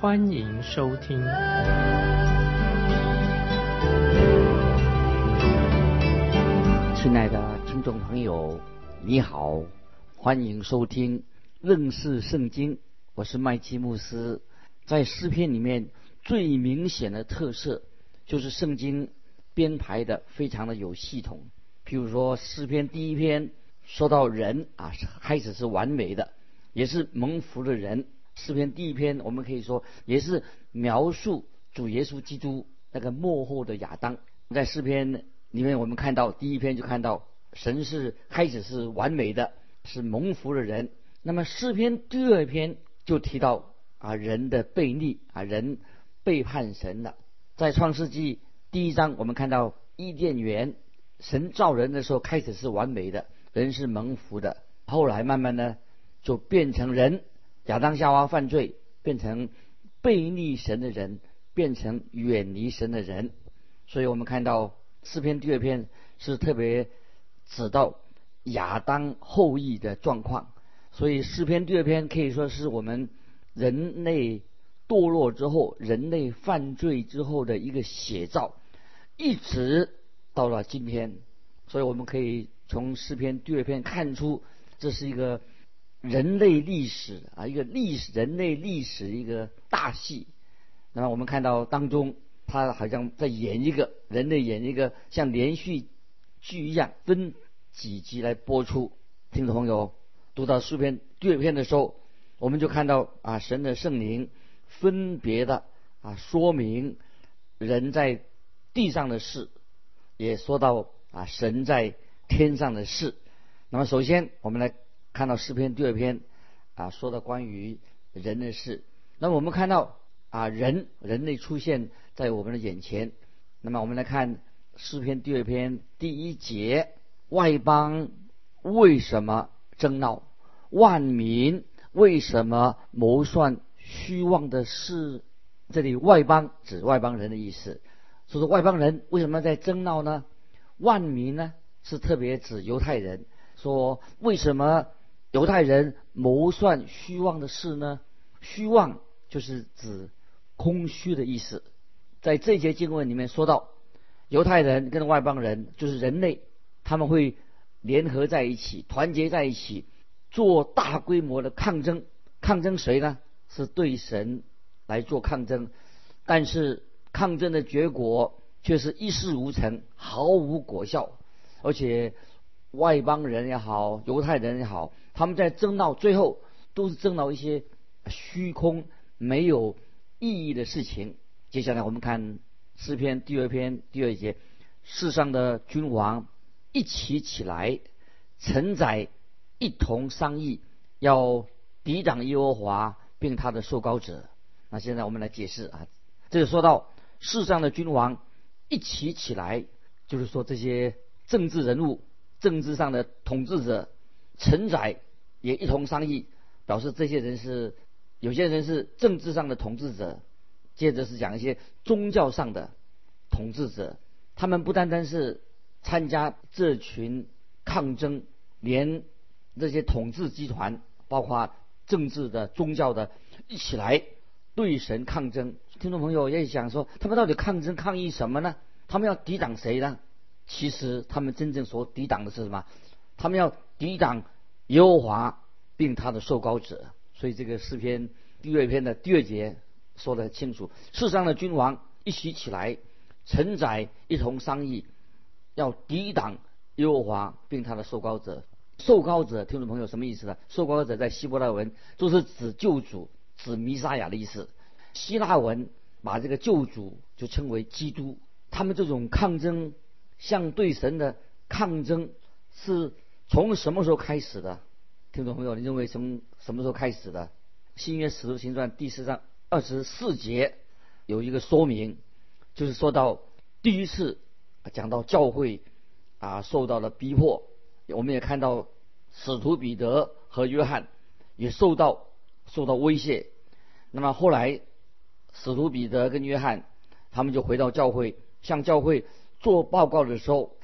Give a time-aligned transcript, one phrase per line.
[0.00, 1.20] 欢迎收听。
[6.96, 8.58] 亲爱的听众朋友，
[9.04, 9.62] 你好，
[10.16, 11.22] 欢迎收听
[11.60, 12.78] 认识圣经。
[13.14, 14.40] 我是麦基牧师。
[14.86, 15.90] 在诗篇里面，
[16.22, 17.82] 最明显的特色
[18.24, 19.10] 就是圣经
[19.52, 21.42] 编排的非常的有系统。
[21.86, 23.50] 譬如说诗篇第一篇
[23.84, 26.30] 说到人啊，开始是完美的，
[26.72, 28.06] 也是蒙福的人。
[28.40, 34.16] 诗篇第一篇我们可以说也是描述主耶稣基督那个幕后的亚当。
[34.48, 39.52] 在诗篇里面，我们看到第一篇就看到神是开始是完美的，
[39.84, 40.90] 是蒙福的人。
[41.22, 45.78] 那么诗篇第二篇就提到啊人的背逆啊人
[46.24, 47.14] 背叛神了。
[47.56, 50.74] 在创世纪第一章，我们看到伊甸园。
[51.20, 54.56] 神造人的时候开始是完美的，人是蒙福的。
[54.86, 55.76] 后来慢慢的
[56.22, 57.22] 就变成人，
[57.70, 59.48] 亚当夏娃犯罪，变成
[60.02, 61.20] 背逆神的人，
[61.54, 63.30] 变成远离神的人。
[63.86, 66.88] 所以我们看到诗篇第二篇是特别
[67.46, 68.00] 指到
[68.42, 70.52] 亚当后裔的状况。
[70.90, 73.08] 所以诗篇第二篇可以说是我们
[73.54, 74.42] 人类
[74.88, 78.56] 堕落之后、人类犯罪之后的一个写照，
[79.16, 79.90] 一直。
[80.32, 81.18] 到了今天，
[81.66, 84.42] 所以我们可以从诗篇第二篇看出，
[84.78, 85.40] 这是一个
[86.00, 90.26] 人类历史啊，一个历史人类历史一个大戏。
[90.92, 92.14] 那么我们看到当中，
[92.46, 95.84] 他好像在演一个人类演一个像连续
[96.40, 97.34] 剧一样，分
[97.72, 98.92] 几集来播出。
[99.30, 99.94] 听众朋友
[100.34, 101.94] 读到诗篇第二篇的时候，
[102.38, 104.30] 我们就看到啊，神的圣灵
[104.66, 105.64] 分别的
[106.02, 106.96] 啊说明
[107.58, 108.22] 人在
[108.72, 109.48] 地上的事。
[110.16, 111.94] 也说到啊，神在
[112.28, 113.14] 天上的事。
[113.70, 114.74] 那么，首先我们来
[115.12, 116.20] 看到诗篇第二篇
[116.74, 117.78] 啊，说的关于
[118.12, 118.84] 人的事。
[119.18, 119.98] 那么，我们看到
[120.30, 123.12] 啊，人人类出现在我们的眼前。
[123.60, 124.40] 那么，我们来看
[124.76, 126.92] 诗篇第二篇第一节：
[127.28, 128.08] 外邦
[128.62, 130.22] 为什么争闹？
[130.70, 135.22] 万民为什么谋算虚妄的事？
[135.72, 137.80] 这里外邦指外邦人的意思。
[138.26, 140.24] 所以说外邦人为什么在争闹呢？
[140.78, 141.52] 万民呢
[141.82, 143.26] 是特别指犹太人。
[143.56, 144.86] 说为什么
[145.30, 148.00] 犹太人谋算虚妄的事呢？
[148.40, 150.10] 虚妄就是指
[150.56, 151.62] 空虚的意思。
[152.22, 153.68] 在这节经文里面说到，
[154.28, 156.42] 犹太人跟外邦人就是人类，
[156.84, 157.36] 他们会
[157.80, 159.86] 联合在一起，团结在一起，
[160.30, 162.04] 做大规模的抗争。
[162.40, 163.18] 抗争谁呢？
[163.48, 164.42] 是对神
[164.86, 165.70] 来做抗争，
[166.26, 166.84] 但是。
[167.12, 171.18] 抗争的结果却是一事无成，毫无果效，
[171.60, 172.14] 而且
[172.70, 176.40] 外邦人也好，犹太人也好，他们在争闹，最后
[176.72, 177.64] 都是争闹一些
[178.06, 178.84] 虚空、
[179.18, 179.76] 没有
[180.18, 181.18] 意义的事情。
[181.50, 182.38] 接下来我们看
[182.74, 184.38] 诗篇第二篇第二节：
[184.82, 186.26] 世上的君王
[186.72, 187.80] 一起起来，
[188.38, 189.08] 承载
[189.58, 190.62] 一同商议，
[190.98, 191.44] 要
[191.84, 194.24] 抵挡耶和华并他的受膏者。
[194.70, 195.86] 那现在我们来解释啊，
[196.30, 196.88] 这就说到。
[197.18, 198.22] 世上的君王
[198.70, 199.66] 一起起来，
[200.06, 202.00] 就是说这些政治人物、
[202.40, 203.90] 政治上的统治者、
[204.38, 205.02] 臣宰
[205.40, 206.26] 也一同商议，
[206.66, 207.74] 表示这些人是
[208.18, 210.20] 有些人是政治上的统治者，
[210.74, 212.70] 接着是讲一些宗教上的
[213.30, 213.98] 统治者，
[214.36, 215.42] 他们不单单是
[215.82, 217.28] 参加这群
[217.64, 218.22] 抗争，
[218.60, 219.02] 连
[219.58, 221.50] 这些统治集团，包括
[221.86, 223.10] 政治的、宗教的，
[223.48, 224.02] 一起来
[224.54, 225.56] 对神抗争。
[225.78, 228.56] 听众朋友也想说，他们到底抗争抗议什么呢？
[228.86, 229.98] 他们要抵挡谁呢？
[230.46, 232.64] 其实他们真正所抵挡的是什么？
[233.16, 234.24] 他们要抵挡
[234.70, 235.42] 耶和华
[235.76, 236.86] 并他的受膏者。
[237.12, 238.08] 所以这个诗篇
[238.40, 239.56] 第二篇的第二节
[239.96, 242.78] 说得很清楚：世上的君王一起起来，
[243.26, 244.84] 承载一同商议，
[245.56, 246.38] 要抵挡
[246.76, 248.44] 耶和华并他的受膏者。
[248.78, 250.36] 受膏者，听众朋友什么意思呢？
[250.48, 254.48] 受膏者在希伯来文就是指救主、指弥撒亚的意思。
[254.94, 255.68] 希腊文
[256.02, 258.18] 把这个救主就称为基督。
[258.50, 259.74] 他们这种抗争，
[260.18, 261.16] 向对神的
[261.48, 262.10] 抗争，
[262.54, 262.92] 是
[263.30, 264.58] 从什么时候开始的？
[265.12, 267.30] 听众朋友，你认为从什么时候开始的？
[267.76, 270.56] 新约使徒行传第四章二十四节
[271.06, 271.98] 有一个说明，
[272.56, 273.20] 就是说到
[273.62, 274.18] 第一次
[274.72, 275.62] 讲到教会
[276.18, 277.44] 啊受到了逼迫，
[277.86, 278.66] 我们也看到
[279.12, 280.88] 使徒彼得和约翰
[281.36, 282.06] 也受到
[282.48, 283.28] 受到威胁。
[283.92, 284.60] 那么后来
[285.34, 286.64] 使徒彼得跟约翰
[287.12, 289.06] 他们就回到教会，向教会
[289.38, 290.56] 做报告的时候，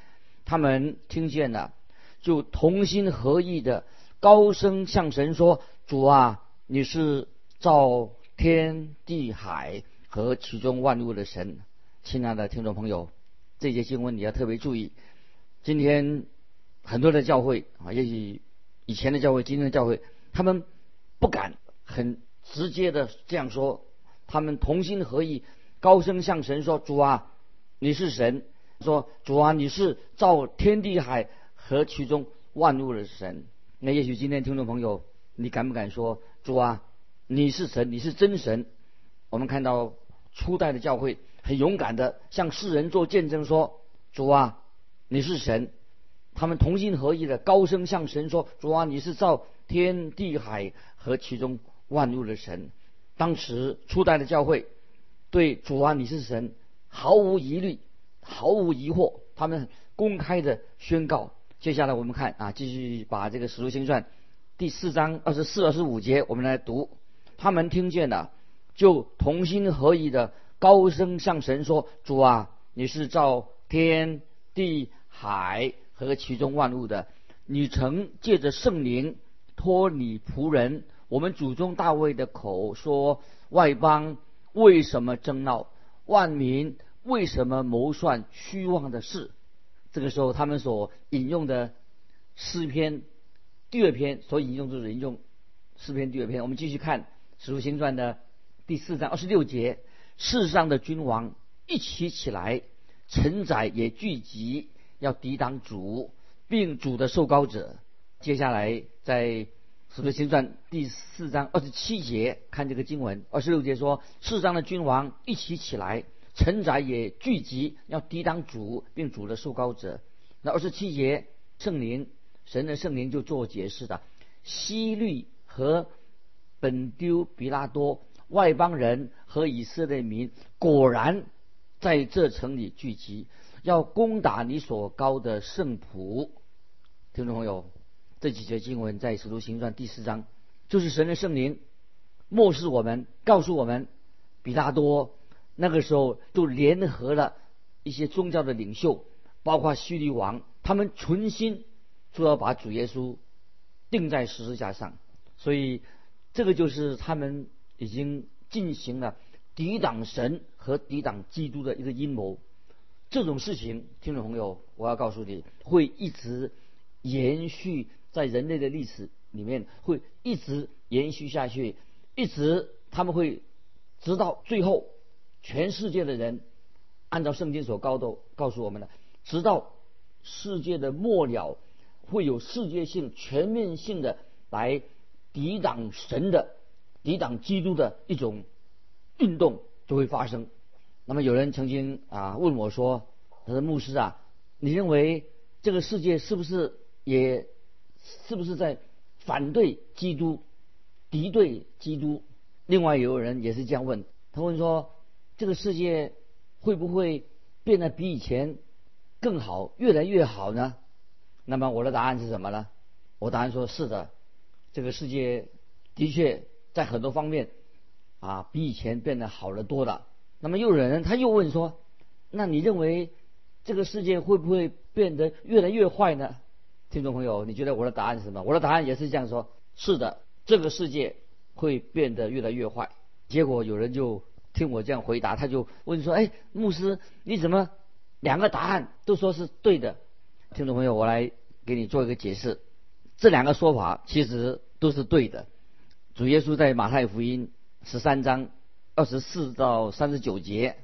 [0.45, 1.73] 他们听见了，
[2.27, 3.85] 就同心合意的
[4.19, 7.29] 高声向神说：“主啊，你是
[7.61, 11.61] 造天地海。”和其中万物的神，
[12.03, 13.11] 亲爱的听众朋友，
[13.61, 14.91] 这些经文你要特别注意。
[15.63, 16.25] 今天
[16.83, 18.43] 很多的教会啊，也许
[18.87, 20.01] 以前的教会、今天的教会，
[20.33, 20.65] 他们
[21.21, 23.85] 不敢很直接的这样说，
[24.27, 25.45] 他们同心合意，
[25.79, 27.31] 高声向神说：“主啊，
[27.79, 28.43] 你是神。”
[28.81, 31.29] 说：“主啊，你是造天地海
[31.69, 33.45] 和其中万物的神。”
[33.81, 35.05] 那也许今天听众朋友，
[35.35, 36.83] 你敢不敢说：“主啊，
[37.27, 38.67] 你是神，你是真神？”
[39.31, 39.95] 我们看到。
[40.39, 43.81] 初代的教会很勇敢的向世人做见证，说
[44.13, 44.63] ：“主啊，
[45.09, 45.73] 你是神。”
[46.37, 51.59] 他们同心合意的高声向神说：“主啊，你是造天地海和其中
[51.89, 52.71] 万物的神。”
[53.17, 54.67] 当时初代的教会
[55.31, 56.53] 对“主啊，你是神”
[56.89, 57.79] 毫无疑虑、
[58.21, 61.33] 毫无疑惑，他们公开的宣告。
[61.67, 64.03] 接下来我们看啊，继续把这个《使徒行传》
[64.57, 66.91] 第四章二十四、二十五节我们来读。
[67.39, 68.31] 他们听见了。
[68.77, 74.23] 就同心合意的高声向神说：“主啊，你是造天
[74.55, 77.09] 地海和其中万物的，
[77.47, 79.17] 你曾借着圣灵
[79.57, 84.19] 托你仆人我们祖宗大卫的口说：外邦
[84.53, 85.67] 为什么争闹？
[86.05, 89.33] 万民为什么谋算虚妄的事？”
[89.97, 91.73] 这个时候，他们所引用的
[92.35, 93.01] 诗篇
[93.71, 95.19] 第二篇所引用就是引用
[95.79, 96.43] 诗篇第二篇。
[96.43, 97.01] 我们继续看
[97.39, 98.19] 《使徒行传》的。
[98.67, 99.79] 第四章二十六节，
[100.19, 101.35] 世上的君王
[101.67, 102.61] 一起起来，
[103.09, 106.11] 臣宰也聚集，要抵挡主，
[106.47, 107.77] 并主的受膏者。
[108.21, 109.47] 接下来在
[109.95, 116.05] 使徒行传第四章二十七节看这个经文，二十六节说，世上的君王一起起来，
[116.37, 120.01] 臣宰也聚集，要抵挡主，并主的受膏者。
[120.43, 121.27] 那二十七节，
[121.59, 122.09] 圣灵
[122.45, 124.03] 神的圣灵就做解释的，
[124.45, 125.89] 西律和
[126.61, 128.03] 本丢比拉多。
[128.29, 131.25] 外邦人和以色列民果然
[131.81, 133.27] 在这城里聚集，
[133.63, 136.29] 要攻打你所高的圣仆。
[137.15, 137.71] 听众朋友，
[138.21, 140.25] 这几节经文在《使徒行传》第四章，
[140.69, 141.61] 就是神的圣灵
[142.29, 143.89] 漠视我们，告诉我们，
[144.43, 145.17] 比拉多
[145.57, 147.35] 那个时候就联合了
[147.83, 149.05] 一些宗教的领袖，
[149.43, 151.65] 包括叙利王，他们存心
[152.13, 153.17] 说要把主耶稣
[153.91, 154.97] 钉在十字架上。
[155.37, 155.83] 所以，
[156.33, 157.49] 这个就是他们。
[157.79, 159.19] 已经进行了
[159.55, 162.39] 抵挡神和抵挡基督的一个阴谋，
[163.11, 166.53] 这种事情，听众朋友，我要告诉你，会一直
[167.03, 171.77] 延续在人类的历史里面，会一直延续下去，
[172.15, 173.43] 一直他们会
[174.01, 174.87] 直到最后，
[175.47, 176.41] 全世界的人
[177.09, 178.89] 按照圣经所高度告诉我们的，
[179.23, 179.71] 直到
[180.25, 181.57] 世界的末了，
[182.09, 184.19] 会有世界性、全面性的
[184.51, 184.83] 来
[185.33, 186.57] 抵挡神的。
[187.05, 188.43] 抵挡基督的一种
[189.19, 190.49] 运动就会发生。
[191.05, 193.07] 那么有人曾经啊问我说
[193.47, 194.21] ：“他说牧师啊，
[194.59, 195.31] 你认为
[195.63, 197.47] 这个世界是不是也
[198.27, 198.79] 是不是在
[199.21, 200.43] 反对基督、
[201.09, 202.25] 敌对基督？”
[202.67, 204.91] 另外有人也是这样问，他问说
[205.37, 206.13] ：“这个世界
[206.61, 207.27] 会不会
[207.65, 208.59] 变得比以前
[209.21, 210.77] 更好，越来越好呢？”
[211.45, 212.67] 那么我的答案是什么呢？
[213.19, 214.11] 我答案说是的，
[214.73, 215.49] 这个世界
[215.95, 216.45] 的确。
[216.77, 217.49] 在很多方面，
[218.21, 220.07] 啊，比以前变得好了多了。
[220.41, 221.81] 那么又有人他又问说
[222.31, 223.09] ：“那你认为
[223.65, 226.37] 这个世界会不会变得越来越坏呢？”
[226.93, 228.43] 听众朋友，你觉得我的答案是什么？
[228.43, 231.17] 我的答案也是这样说：是的，这个世界
[231.55, 232.91] 会变得越来越坏。
[233.27, 234.23] 结果有人就
[234.57, 237.71] 听我这样回答，他就问说：“哎，牧师，你怎么
[238.21, 239.97] 两个答案都说是对的？”
[240.55, 241.31] 听众朋友，我来
[241.67, 242.61] 给你做一个解释，
[243.19, 245.47] 这两个说法其实都是对的。
[246.15, 247.53] 主耶稣在马太福音
[247.85, 248.49] 十三章
[248.95, 250.79] 二十四到三十九节，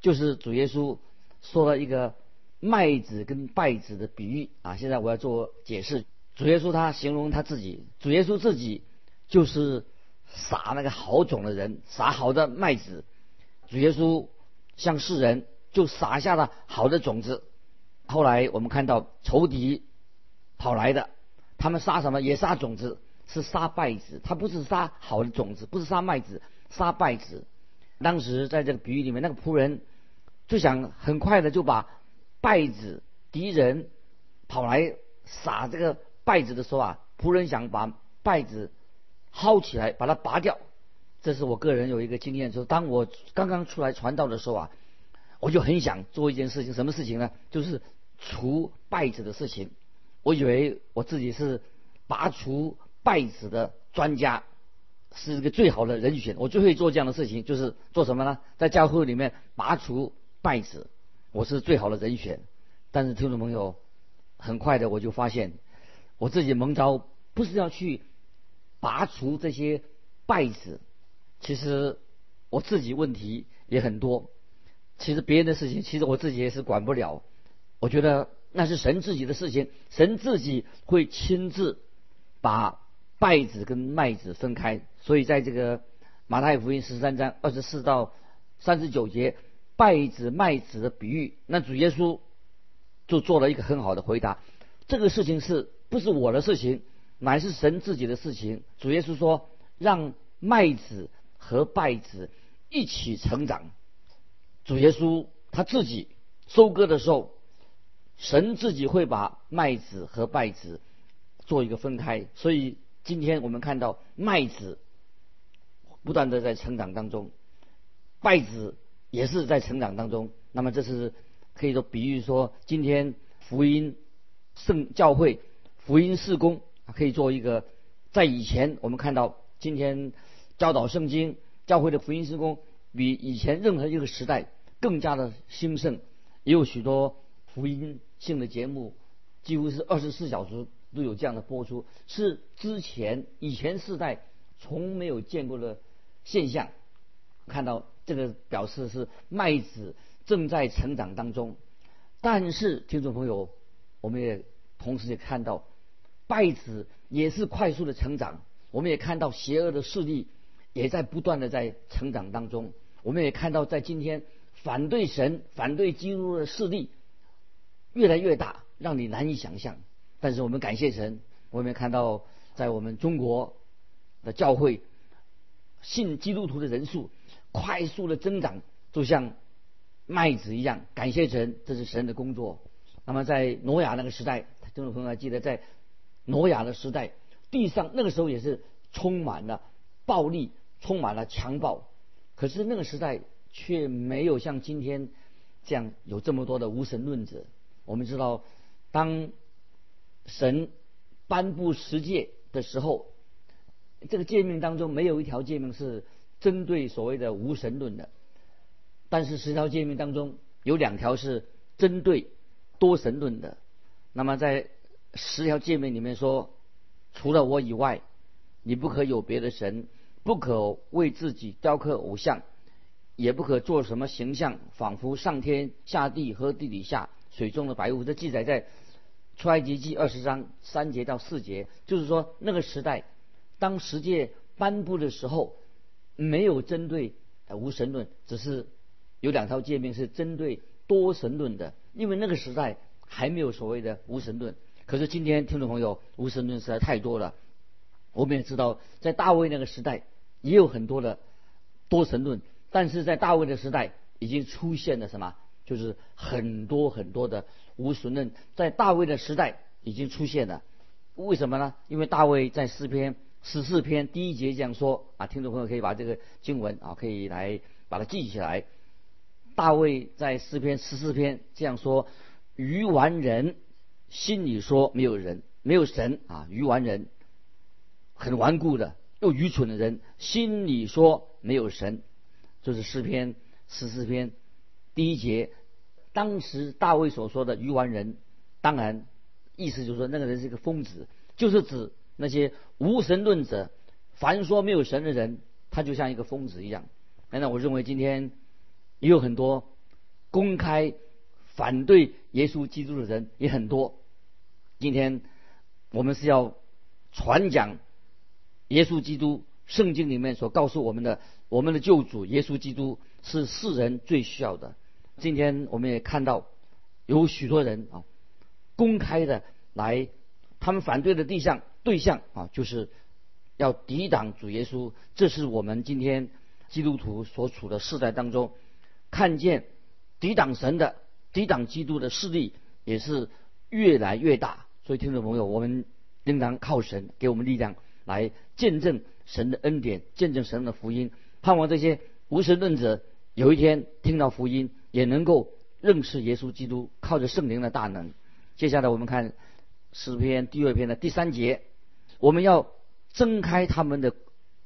[0.00, 0.98] 就是主耶稣
[1.40, 2.14] 说了一个
[2.58, 4.76] 麦子跟稗子的比喻啊。
[4.76, 6.04] 现在我要做解释。
[6.34, 8.82] 主耶稣他形容他自己，主耶稣自己
[9.28, 9.84] 就是
[10.34, 13.04] 撒那个好种的人，撒好的麦子。
[13.68, 14.28] 主耶稣
[14.76, 17.42] 向世人就撒下了好的种子。
[18.06, 19.86] 后来我们看到仇敌
[20.58, 21.08] 跑来的，
[21.56, 22.20] 他们撒什么？
[22.20, 23.00] 也撒种子。
[23.26, 27.46] 是杀败子，他不是杀好的种子，不是杀麦子，杀败子。
[27.98, 29.80] 当时在这个比喻里面，那个仆人
[30.46, 31.88] 就想很快的就把
[32.42, 33.88] 稗子敌人
[34.46, 38.70] 跑来撒这个稗子的时候啊，仆人想把稗子
[39.34, 40.58] 薅起来，把它拔掉。
[41.22, 44.70] 这是我个人有一个经验，就是当我刚刚出来传道的时候啊，
[45.40, 47.30] 我就很想做一件事情，什么事情呢？
[47.50, 47.82] 就是
[48.18, 49.70] 除败子的事情。
[50.22, 51.60] 我以为我自己是
[52.06, 54.44] 拔除败子的专家。
[55.16, 58.40] 是一个最好的人选，我最会做这样的事情，就是做什么呢？
[58.58, 60.12] 在教会里面拔除
[60.42, 60.90] 败子，
[61.30, 62.40] 我是最好的人选。
[62.90, 63.76] 但是听众朋友，
[64.38, 65.52] 很快的我就发现，
[66.18, 68.02] 我自己蒙召不是要去
[68.84, 69.80] 拔除这些
[70.26, 70.78] 稗子，
[71.40, 71.98] 其实
[72.50, 74.28] 我自己问题也很多。
[74.98, 77.22] 其实别人的事情，其实我自己也是管不了。
[77.80, 81.78] 我觉得那是神自己的事情，神自己会亲自
[82.42, 82.80] 把。
[83.20, 85.82] 稗子跟麦子分开，所以在这个
[86.26, 88.12] 马太福音十三章二十四到
[88.58, 89.36] 三十九节，
[89.78, 92.18] 稗子麦子的比喻，那主耶稣
[93.06, 94.40] 就做了一个很好的回答。
[94.88, 96.82] 这个事情是不是我的事情，
[97.24, 98.62] 乃是神自己的事情。
[98.78, 102.30] 主耶稣说，让麦子和稗子
[102.68, 103.70] 一起成长。
[104.64, 106.08] 主耶稣他自己
[106.46, 107.34] 收割的时候，
[108.16, 110.80] 神自己会把麦子和稗子
[111.46, 112.76] 做一个分开，所以。
[113.06, 114.78] 今天我们看到麦子
[116.04, 117.32] 不断的在成长当中，
[118.22, 118.78] 稗子
[119.10, 120.30] 也是在成长当中。
[120.52, 121.12] 那么这是
[121.52, 123.98] 可以说比喻说，今天福音
[124.54, 125.38] 圣教会
[125.76, 126.62] 福音事工
[126.92, 127.64] 可以做一个，
[128.12, 130.12] 在以前我们看到今天
[130.58, 131.36] 教导圣经
[131.66, 132.58] 教会的福音施工
[132.94, 134.50] 比以前任何一个时代
[134.80, 136.00] 更加的兴盛，
[136.42, 137.16] 也有许多
[137.54, 138.94] 福音性的节目，
[139.42, 140.66] 几乎是二十四小时。
[140.94, 144.20] 都有这样的播出，是之前以前世代
[144.60, 145.80] 从没有见过的
[146.22, 146.68] 现象。
[147.48, 151.56] 看到这个表示是麦子正在成长当中，
[152.20, 153.50] 但是听众朋友，
[154.00, 154.44] 我们也
[154.78, 155.64] 同时也看到
[156.28, 158.42] 稗子也是快速的成长。
[158.70, 160.26] 我们也看到邪恶的势力
[160.72, 162.72] 也在不断的在成长当中。
[163.02, 164.22] 我们也看到在今天
[164.54, 166.90] 反对神、反对基督的势力
[167.92, 169.76] 越来越大，让你难以想象。
[170.20, 173.56] 但是我们感谢神，我们看到在我们中国
[174.22, 174.80] 的教会
[175.82, 177.10] 信基督徒的人数
[177.52, 178.62] 快速的增长，
[178.92, 179.34] 就像
[180.06, 180.86] 麦子一样。
[180.94, 182.58] 感谢神，这是神的工作。
[183.04, 185.60] 那么在挪亚那个时代，听众朋友还记得，在
[186.24, 187.12] 挪亚的时代，
[187.50, 188.62] 地上那个时候也是
[188.92, 189.60] 充满了
[190.06, 190.50] 暴力，
[190.80, 191.88] 充满了强暴。
[192.34, 193.20] 可是那个时代
[193.52, 195.08] 却没有像今天
[195.64, 197.44] 这样有这么多的无神论者。
[197.84, 198.42] 我们知道，
[198.90, 199.30] 当
[200.26, 200.70] 神
[201.26, 203.06] 颁布十诫的时候，
[204.08, 206.04] 这个诫命当中没有一条诫命是
[206.40, 208.08] 针对所谓的无神论的，
[209.08, 212.28] 但是十条诫命当中有两条是针对
[212.78, 213.56] 多神论的。
[214.12, 214.68] 那么在
[215.14, 216.50] 十条诫命里面说，
[217.12, 218.02] 除了我以外，
[218.62, 219.86] 你不可有别的神，
[220.22, 222.42] 不可为自己雕刻偶像，
[223.16, 228.04] 也不可做什么形象，仿佛上天下地和地底下水中的白雾。
[228.04, 228.66] 这记载在。
[229.36, 233.02] 出埃及记二十章三节到四节，就是说那个时代，
[233.58, 235.56] 当十诫颁布的时候，
[236.14, 237.14] 没有针对
[237.50, 238.68] 无神论，只是
[239.18, 241.74] 有两条诫命是针对多神论的。
[241.94, 244.54] 因为那个时代还没有所谓的无神论。
[244.86, 247.34] 可是今天听众朋友，无神论实在太多了。
[248.12, 250.02] 我们也知道，在大卫那个时代
[250.40, 251.18] 也有很多的
[251.88, 255.34] 多神论，但是在大卫的时代已经出现了什么？
[255.64, 260.62] 就是很多很多的无神论，在大卫的时代已经出现了。
[261.14, 261.74] 为什么呢？
[261.88, 268.64] 因为大卫在诗篇十四篇第一节这样说啊，听众朋友可以把这个经文啊，可以来把它记起来。
[269.56, 272.06] 大卫在诗篇十四篇这样说：
[272.56, 273.56] 愚顽人
[274.14, 277.08] 心里说没有人，没有神啊，愚顽人
[278.14, 282.00] 很顽固的又愚蠢的人心里说没有神，
[282.62, 283.34] 这是诗篇
[283.66, 284.30] 十四篇。
[284.94, 285.50] 第一节，
[286.12, 288.16] 当时大卫所说的愚顽人，
[288.60, 289.04] 当然
[289.56, 293.72] 意思就是说那个人是一个疯子，就是指那些无神论者，
[294.12, 295.40] 凡说没有神的人，
[295.72, 296.86] 他就像一个疯子一样。
[297.30, 298.30] 那我认为今天
[299.00, 299.74] 也有很多
[300.30, 300.94] 公开
[301.56, 303.98] 反对耶稣基督的人也很多。
[304.78, 305.22] 今天
[305.90, 306.54] 我们是要
[307.12, 307.78] 传讲
[308.68, 314.74] 耶稣基督圣经里面所告诉我们的，我们的救主耶稣基督是世人最需要的。
[315.18, 316.46] 今天我们也看到
[317.06, 318.02] 有许多人啊，
[318.76, 320.08] 公开的来，
[320.60, 322.90] 他们反对的对象对象啊，就是
[323.56, 324.92] 要抵挡主耶稣。
[325.14, 326.28] 这是我们今天
[326.68, 328.52] 基督徒所处的世代当中，
[329.10, 329.66] 看见
[330.18, 330.96] 抵挡神的、
[331.32, 332.54] 抵挡基督的势力
[332.84, 333.30] 也是
[333.74, 334.66] 越来越大。
[334.84, 335.84] 所以，听众朋友，我们
[336.24, 341.10] 应当靠神给我们力量，来见证神的恩典，见证神的福音。
[341.42, 343.02] 盼望这些无神论者
[343.34, 345.50] 有一天听到福音，也能够
[345.80, 348.12] 认识耶稣基督，靠着圣灵的大能。
[348.56, 349.32] 接下来，我们看
[349.92, 351.62] 诗篇第二篇的第三节，
[352.18, 352.70] 我们要
[353.12, 354.14] 挣开他们的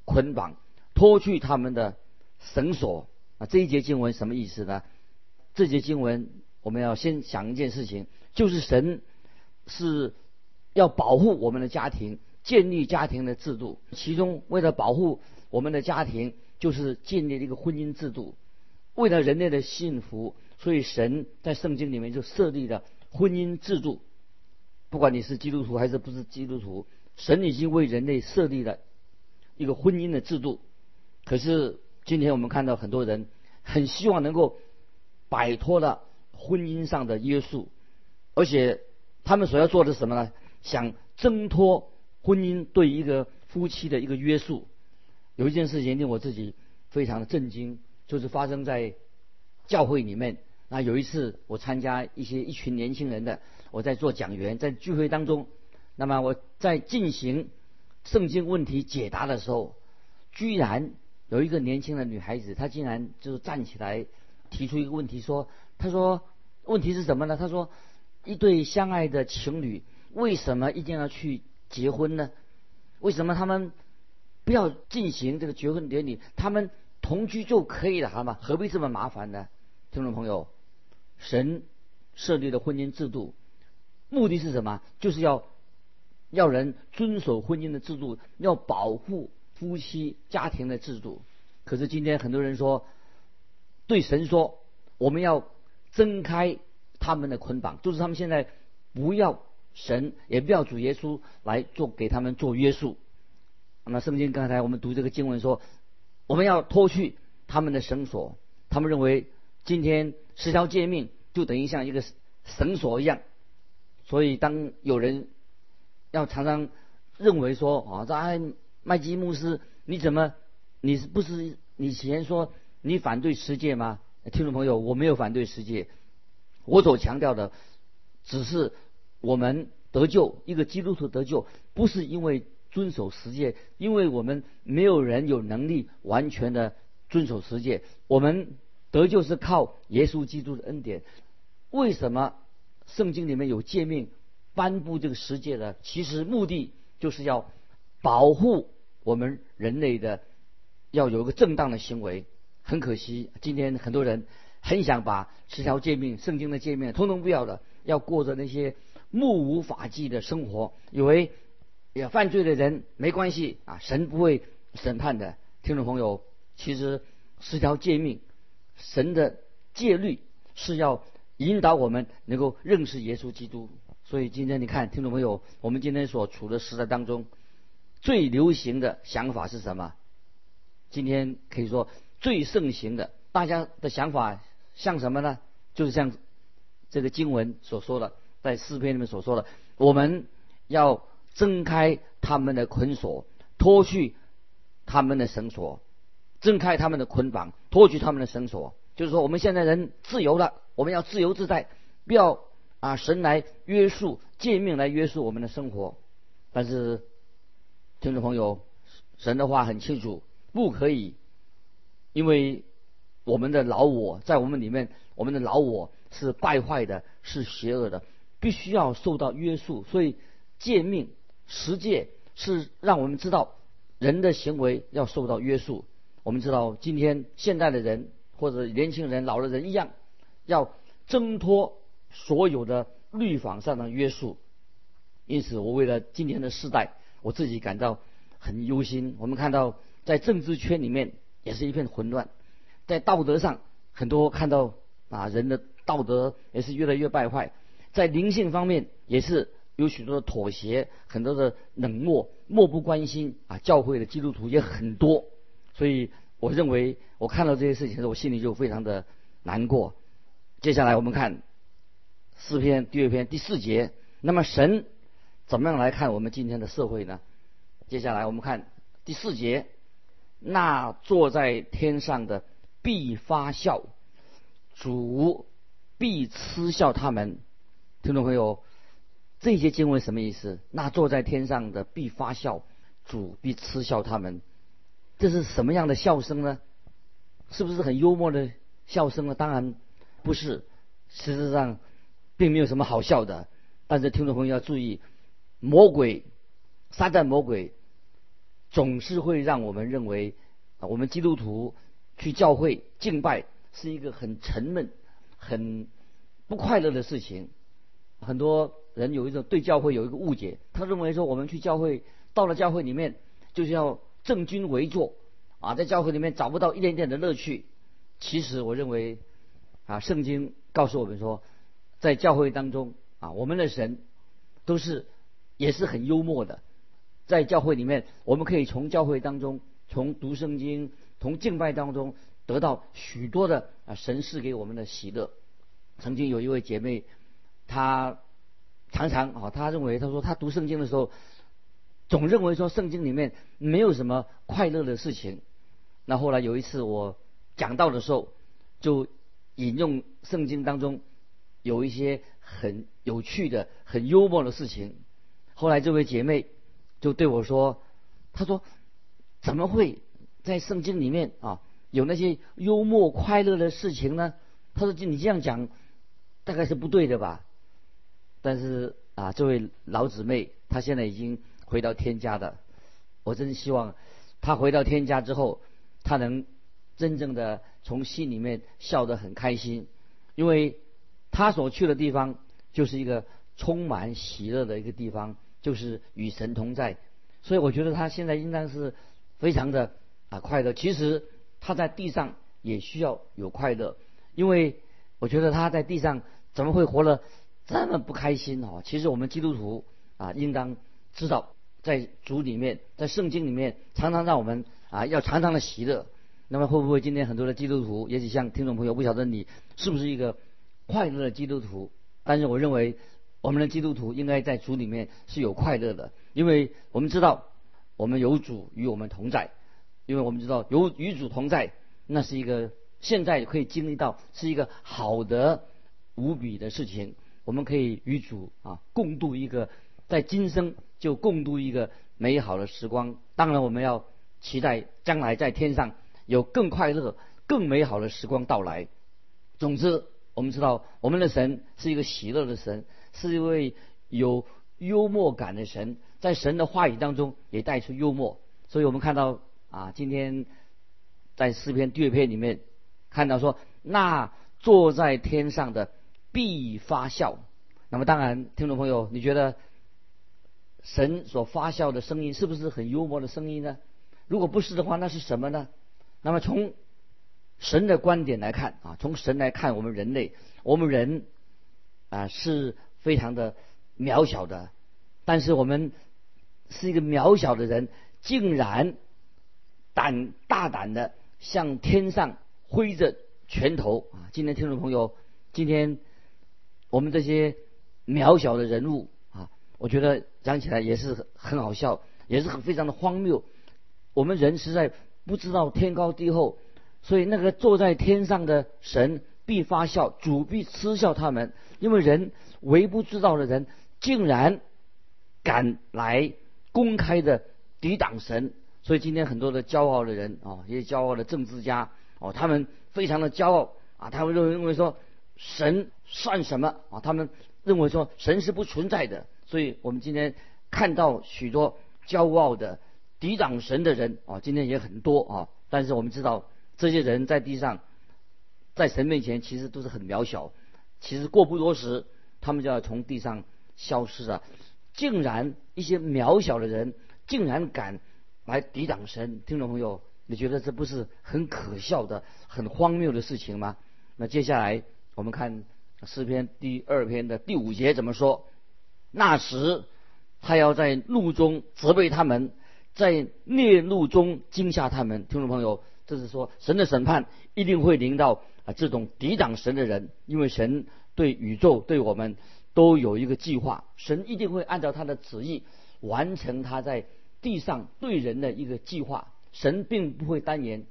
[0.05, 0.57] 捆绑。
[0.95, 1.97] 脱去他们的
[2.41, 3.47] 绳索啊！
[3.47, 4.83] 这一节经文什么意思呢？
[5.55, 6.29] 这节经文
[6.69, 9.01] 我们要先想一件事情，就是神
[9.67, 10.13] 是
[10.75, 13.79] 要保护我们的家庭，建立家庭的制度。
[13.93, 18.35] 其中为了保护我们的家庭，就是建立一个婚姻制度。
[18.95, 24.03] 为了人类的幸福，所以神在圣经里面就设立了婚姻制度。
[24.91, 28.79] 不管你是基督徒还是不是基督徒，神已经为人类设立了
[29.57, 30.61] 一个婚姻的制度。
[31.25, 33.27] 可是今天我们看到很多人
[33.63, 34.59] 很希望能够
[35.31, 36.03] 摆脱了
[36.39, 37.69] 婚姻上的约束，
[38.35, 38.81] 而且
[39.25, 40.33] 他们所要做的什么呢？
[40.63, 41.91] 想挣脱
[42.23, 44.69] 婚姻对一个夫妻的一个约束。
[45.35, 46.55] 有一件事情令我自己
[46.91, 48.95] 非常的震惊，就是发生在
[49.67, 50.39] 教会里面。
[50.69, 53.41] 那有一次我参加一些一群年轻人的，
[53.73, 55.49] 我在做讲员，在聚会当中，
[55.97, 57.51] 那么我在进行
[58.05, 59.75] 圣经问题解答的时候，
[60.33, 60.93] 居然。
[61.31, 64.07] 有一个年轻的女孩子，她竟然就是站起来
[64.49, 65.47] 提出一个问题，说
[65.79, 66.23] ：“他说
[66.65, 67.37] 问题是什么呢？
[67.37, 67.71] 他说
[68.25, 69.83] 一对相爱的情侣
[70.13, 72.31] 为什么一定要去结婚呢？
[73.01, 73.73] 为什么他们
[74.45, 76.21] 不要进行这个结婚典礼？
[76.37, 76.71] 他们
[77.01, 78.39] 同居就可以了，好吗？
[78.43, 79.49] 何必这么麻烦呢？”
[79.91, 80.49] 听众朋友，
[81.17, 81.63] 神
[82.15, 83.35] 设立的婚姻制度
[84.11, 84.83] 目的是什么？
[85.01, 85.45] 就是要
[86.31, 89.31] 要人遵守婚姻的制度，要保护。
[89.55, 91.23] 夫妻家庭的制度，
[91.65, 92.87] 可是今天很多人说，
[93.89, 94.61] 对神说，
[94.99, 95.49] 我们要
[95.93, 96.59] 挣开
[96.99, 98.49] 他们的捆绑，就是他们现在
[98.93, 99.43] 不要
[99.75, 102.97] 神，也不要主耶稣来做给他们做约束。
[103.85, 105.63] 那圣经刚才我们读这个经文说，
[106.27, 108.37] 我们要脱去他们的绳索，
[108.69, 109.27] 他们认为
[109.65, 112.03] 今天十条诫命就等于像一个
[112.45, 113.21] 绳索一样，
[114.05, 115.29] 所以当有人
[116.11, 116.69] 要常常
[117.17, 118.41] 认为说啊，在
[118.83, 120.35] 麦基牧师，你怎么？
[120.81, 123.99] 你是不是你以前说你反对世界吗？
[124.31, 125.89] 听众朋友，我没有反对世界，
[126.65, 127.53] 我所强调的
[128.25, 128.73] 只是
[129.21, 136.75] 我们得救，一个基督徒得救，不是因为遵守十诫，因为我们没有人有能力完全的
[137.09, 138.57] 遵守十诫，我们
[138.91, 141.03] 得救是靠耶稣基督的恩典。
[141.71, 142.35] 为什么
[142.87, 144.11] 圣经里面有诫命
[144.55, 145.77] 颁布这个十诫的？
[145.83, 147.51] 其实目的就是要
[148.03, 148.71] 保护。
[149.05, 150.21] 我们人类的
[150.91, 152.27] 要有一个正当的行为，
[152.69, 154.27] 很可惜，今天很多人
[154.61, 158.77] 很想把十条诫命、圣经的诫命通通不要了，要过着那些
[159.11, 161.33] 目无法纪的生活，以为
[161.95, 165.37] 也犯罪的人没关系啊，神不会审判的。
[165.63, 166.23] 听众朋友，
[166.57, 167.01] 其实
[167.41, 168.21] 十条诫命、
[168.77, 169.39] 神的
[169.73, 170.21] 戒律
[170.55, 171.03] 是要
[171.39, 173.71] 引导我们能够认识耶稣基督。
[174.05, 177.25] 所以今天你看，听众朋友，我们今天所处的时代当中。
[178.03, 179.95] 最流行的想法是什么？
[180.91, 181.89] 今天可以说
[182.21, 184.41] 最盛行的，大家的想法
[184.75, 185.39] 像什么呢？
[185.75, 186.13] 就是像
[186.91, 190.27] 这个经文所说的，在诗篇里面所说的，我们
[190.67, 191.05] 要
[191.35, 193.25] 挣开他们的捆锁，
[193.59, 194.17] 脱去
[194.87, 195.81] 他们的绳索，
[196.41, 198.75] 挣开他们的捆绑，脱去他们的绳索。
[198.97, 201.69] 就是说，我们现在人自由了，我们要自由自在，
[202.07, 202.41] 不要
[202.81, 205.97] 啊神来约束、诫命来约束我们的生活。
[206.53, 207.05] 但是。
[208.01, 208.61] 听众朋友，
[209.17, 211.17] 神的话很清楚，不可以，
[212.19, 212.65] 因为
[213.23, 218.03] 我们的老我在我们里面，我们的老我是败坏的，是邪恶的，
[218.41, 219.85] 必须要受到约束。
[219.85, 220.17] 所以
[220.59, 221.11] 诫命、
[221.47, 223.55] 十诫是让我们知道
[224.01, 225.85] 人的行为要受到约束。
[226.25, 229.91] 我们知道今天现代的人或者年轻人、老的人一样，
[230.45, 230.75] 要
[231.07, 231.79] 挣脱
[232.11, 234.39] 所有的律法上的约束。
[235.25, 236.95] 因此，我为了今天的世代。
[237.23, 238.01] 我自己感到
[238.41, 239.15] 很忧心。
[239.21, 242.29] 我们看到在政治圈里面也是一片混乱，
[242.87, 243.61] 在道德上
[243.93, 244.75] 很多看到
[245.09, 247.53] 啊人的道德也是越来越败坏，
[247.93, 253.59] 在灵性方面也是有许多的妥协，很多的冷漠，漠不关心啊。
[253.59, 255.25] 教会的基督徒也很多，
[255.75, 259.05] 所以我认为我看到这些事情的时候，我心里就非常的
[259.43, 259.95] 难过。
[260.61, 261.43] 接下来我们看
[262.37, 264.85] 诗篇第二篇第四节，那么神。
[265.47, 267.21] 怎么样来看我们今天的社会呢？
[267.87, 268.71] 接下来我们看
[269.07, 269.65] 第四节，
[270.41, 272.45] 那坐在天上的
[272.83, 273.83] 必发笑，
[274.75, 275.47] 主
[275.99, 277.39] 必嗤笑他们。
[278.03, 278.63] 听众朋友，
[279.41, 280.61] 这些经文什么意思？
[280.71, 282.63] 那坐在天上的必发笑，
[283.05, 284.41] 主必嗤笑他们。
[285.19, 286.61] 这是什么样的笑声呢？
[287.51, 288.51] 是不是很幽默的
[288.87, 289.35] 笑声呢？
[289.35, 289.75] 当然
[290.23, 290.65] 不是，
[291.09, 291.81] 事实上
[292.37, 293.49] 并没有什么好笑的。
[293.89, 295.01] 但是听众朋友要注意，
[295.59, 296.25] 魔鬼、
[296.91, 297.75] 撒旦魔鬼
[298.71, 300.35] 总是会让我们认为
[300.79, 301.75] 啊，我们基督徒
[302.17, 304.91] 去教会敬拜是一个很沉闷、
[305.37, 305.89] 很
[306.47, 307.51] 不快乐的事情。
[308.21, 312.03] 很多人有一种对教会有一个误解，他认为说我们去教会，
[312.35, 313.17] 到了教会里面
[313.55, 315.15] 就是要正襟危坐
[315.61, 317.67] 啊，在教会里面找不到一点点的乐趣。
[318.19, 319.19] 其实我认为
[319.87, 321.43] 啊，圣经告诉我们说，
[322.01, 323.99] 在教会当中啊，我们的神
[324.65, 325.07] 都是
[325.57, 326.61] 也是很幽默的。
[327.29, 335.31] 在教会里面，我们可以从教会当中，从读圣经、从敬拜当中得到许多的啊神赐给我们的喜乐。
[335.99, 337.05] 曾经有一位姐妹。
[337.71, 338.19] 她
[338.93, 341.11] 常常啊，她认为她说她读圣经的时候，
[342.09, 345.43] 总认为说圣经里面没有什么快乐的事情。
[346.07, 347.19] 那后来有一次我
[347.59, 348.33] 讲到的时候，
[348.81, 349.07] 就
[349.57, 351.03] 引用圣经当中
[351.61, 354.97] 有一些很有趣的、很幽默的事情。
[355.53, 356.47] 后来这位姐妹
[357.01, 357.83] 就对我说
[358.33, 358.63] ：“他说
[359.41, 359.99] 怎么会
[360.43, 364.35] 在圣经里面啊有那些幽默快乐的事情呢？”
[364.75, 365.69] 他说：“你这样讲
[366.45, 367.45] 大概是不对的吧？”
[368.43, 372.57] 但是啊，这位老姊妹她现在已经回到天家的，
[373.25, 373.95] 我真希望
[374.41, 375.61] 她回到天家之后，
[376.05, 376.47] 她能
[376.97, 379.89] 真正的从心里面笑得很开心，
[380.37, 380.79] 因为
[381.33, 382.39] 她所去的地方
[382.73, 383.25] 就是一个
[383.57, 386.97] 充满喜乐的一个地方，就是与神同在，
[387.43, 388.95] 所以我觉得他现在应当是
[389.39, 389.93] 非常的
[390.29, 390.73] 啊快乐。
[390.73, 391.25] 其实
[391.61, 393.97] 他在地上也需要有快乐，
[394.35, 394.81] 因为
[395.19, 396.23] 我觉得他在地上
[396.55, 397.23] 怎么会活了？
[397.67, 398.81] 这么不开心哦！
[398.83, 399.85] 其实我们基督徒
[400.17, 400.77] 啊，应当
[401.13, 406.07] 知道，在主里面，在圣经里面，常常让我们啊，要常常的喜乐。
[406.49, 410.39] 那么会不会今天很多的基督徒，也许像听众朋友，不晓得你是不是一个
[410.87, 411.91] 快乐的基督徒？
[412.25, 412.97] 但是我认为，
[413.41, 417.45] 我们的基督徒应该在主里面是有快乐的，因为我们知道，
[417.97, 419.51] 我们有主与我们同在，
[420.07, 421.73] 因为我们知道有与主同在，
[422.07, 425.65] 那是一个现在可以经历到是一个好的
[426.15, 427.15] 无比的事情。
[427.45, 429.71] 我们可以与主啊共度一个，
[430.07, 433.17] 在今生就共度一个美好的时光。
[433.37, 434.05] 当然，我们要
[434.41, 435.95] 期待将来在天上
[436.27, 438.89] 有更快乐、更美好的时光到来。
[439.59, 443.75] 总之，我们知道我们的神是一个喜乐的神，是一位
[444.09, 444.47] 有
[444.79, 448.41] 幽默感的神，在神的话语当中也带出幽默。
[448.69, 449.41] 所以我们看到
[449.71, 450.47] 啊，今天
[451.37, 452.61] 在诗篇第二篇里面
[453.11, 455.91] 看到说，那坐在天上的。
[456.31, 457.39] 必发笑。
[457.89, 459.57] 那么当然，听众朋友，你觉得
[460.83, 463.79] 神所发笑的声音是不是很幽默的声音呢？
[464.27, 465.69] 如果不是的话，那是什么呢？
[466.21, 466.75] 那么从
[467.59, 471.25] 神的观点来看啊，从神来看我们人类，我们人
[472.11, 472.77] 啊是
[473.09, 473.55] 非常的
[473.99, 474.69] 渺小的，
[475.25, 475.93] 但是我们
[476.69, 477.89] 是一个渺小的人，
[478.21, 478.97] 竟然
[479.95, 482.37] 胆大胆的向天上
[482.69, 483.17] 挥着
[483.47, 484.29] 拳头啊！
[484.35, 485.15] 今天听众朋友，
[485.55, 485.99] 今天。
[486.91, 487.55] 我们这些
[488.07, 493.45] 渺小的人物啊，我觉得讲起来也是很好笑，也是很非常的荒谬。
[494.15, 494.91] 我们人实在
[495.27, 496.57] 不知道天高地厚，
[497.03, 501.53] 所以那个坐在天上的神必发笑，主必嗤笑他们。
[501.81, 502.31] 因为人
[502.61, 503.67] 微不知道的人，
[503.99, 504.61] 竟然
[505.43, 506.35] 敢来
[506.73, 507.43] 公开的
[507.81, 514.97] 抵挡神，所以今天很多的骄傲的人啊，一些骄傲的政治家哦，他们非常的骄傲啊，他们认为认为说。
[515.41, 516.99] 神算什么啊？
[516.99, 517.29] 他们
[517.63, 520.35] 认为说神是不存在的，所以我们今天
[520.69, 522.81] 看到许多骄傲的
[523.21, 525.49] 抵挡神的人啊，今天也很多啊。
[525.71, 526.45] 但是我们知道，
[526.77, 527.79] 这些人在地上，
[528.79, 530.53] 在神面前其实都是很渺小。
[531.01, 532.07] 其实过不多时，
[532.41, 533.45] 他们就要从地上
[533.77, 534.43] 消失了。
[534.95, 536.95] 竟然一些渺小的人，
[537.27, 538.01] 竟然敢
[538.47, 539.43] 来抵挡神！
[539.45, 543.77] 听众朋友，你觉得这不是很可笑的、很荒谬的事情吗？
[544.17, 544.83] 那接下来。
[545.15, 545.65] 我们看
[546.05, 548.47] 诗篇第二篇的第五节怎么说？
[549.11, 549.83] 那时
[550.41, 552.53] 他要在怒中责备他们，
[552.95, 555.27] 在烈怒中惊吓他们。
[555.27, 562.37] 听众朋友，这是说神的审判一定会临到啊这种抵挡神的人，因为神对宇宙对我们
[562.73, 565.63] 都有一个计划，神一定会按照他的旨意
[566.01, 567.05] 完成他在
[567.43, 569.33] 地上对人的一个计划。
[569.53, 570.85] 神并不会单言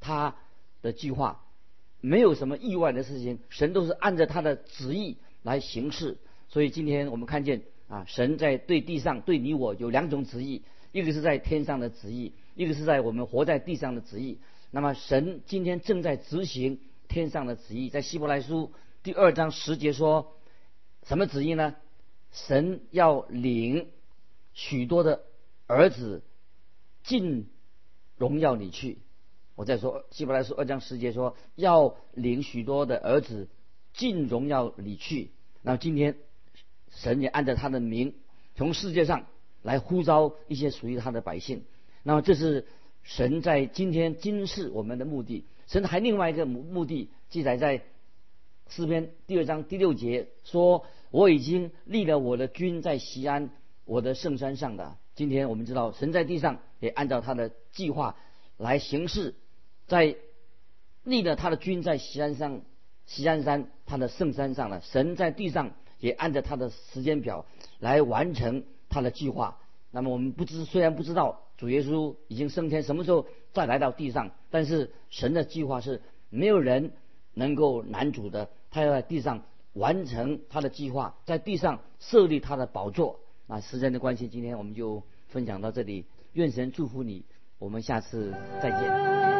[0.00, 0.36] 他
[0.80, 1.42] 的计划，
[2.00, 6.16] 没有什么意外的事情，神都是按照他的旨意来行事。
[6.48, 14.38] 所以今天我们看见啊，神在对地上对你我有两种旨意，一个是在天上的旨意，一个是在我们活在地上的旨意。
[14.74, 20.32] 那么神今天正在执行天上的旨意，在希伯来书第二章十节说，
[21.02, 21.76] 什么旨意呢？
[22.32, 23.90] 神要领
[24.54, 25.24] 许多的
[25.66, 26.22] 儿子
[27.02, 27.50] 进
[28.16, 29.00] 荣耀里去。
[29.56, 33.50] 我再说，希伯来书二章十节说，要领许多的儿子
[33.92, 35.32] 进荣耀里去。
[35.60, 36.16] 那么今天，
[36.88, 38.14] 神也按照他的名，
[38.56, 39.26] 从世界上
[39.60, 41.66] 来呼召一些属于他的百姓。
[42.02, 42.66] 那么这是
[43.02, 45.46] 神在今天今世我们的目的。
[45.66, 47.82] 神还另外一个目目的记载在
[48.68, 50.84] 诗篇第二章第六节说。
[51.12, 53.50] 我已经立了我的军在西安，
[53.84, 54.96] 我的圣山上的。
[55.14, 58.16] 今天我们知道，神在地上也按照他的计划
[58.56, 59.34] 来行事，
[59.86, 60.16] 在
[61.04, 62.62] 立了他的军在西安上，
[63.04, 64.80] 西安山他的圣山上了。
[64.80, 67.44] 神在地上也按照他的时间表
[67.78, 69.60] 来完成他的计划。
[69.92, 76.92] 那么我们不知，虽然不知道主耶稣已经升天，什么时候再来到地上，但是神的计划是没有人
[77.34, 79.44] 能够拦阻的，他要在地上。
[79.74, 83.20] 完成他的计划，在地上设立他的宝座。
[83.46, 86.04] 那时间的关系，今天我们就分享到这里。
[86.34, 87.24] 愿神祝福你，
[87.58, 89.31] 我们下次再见。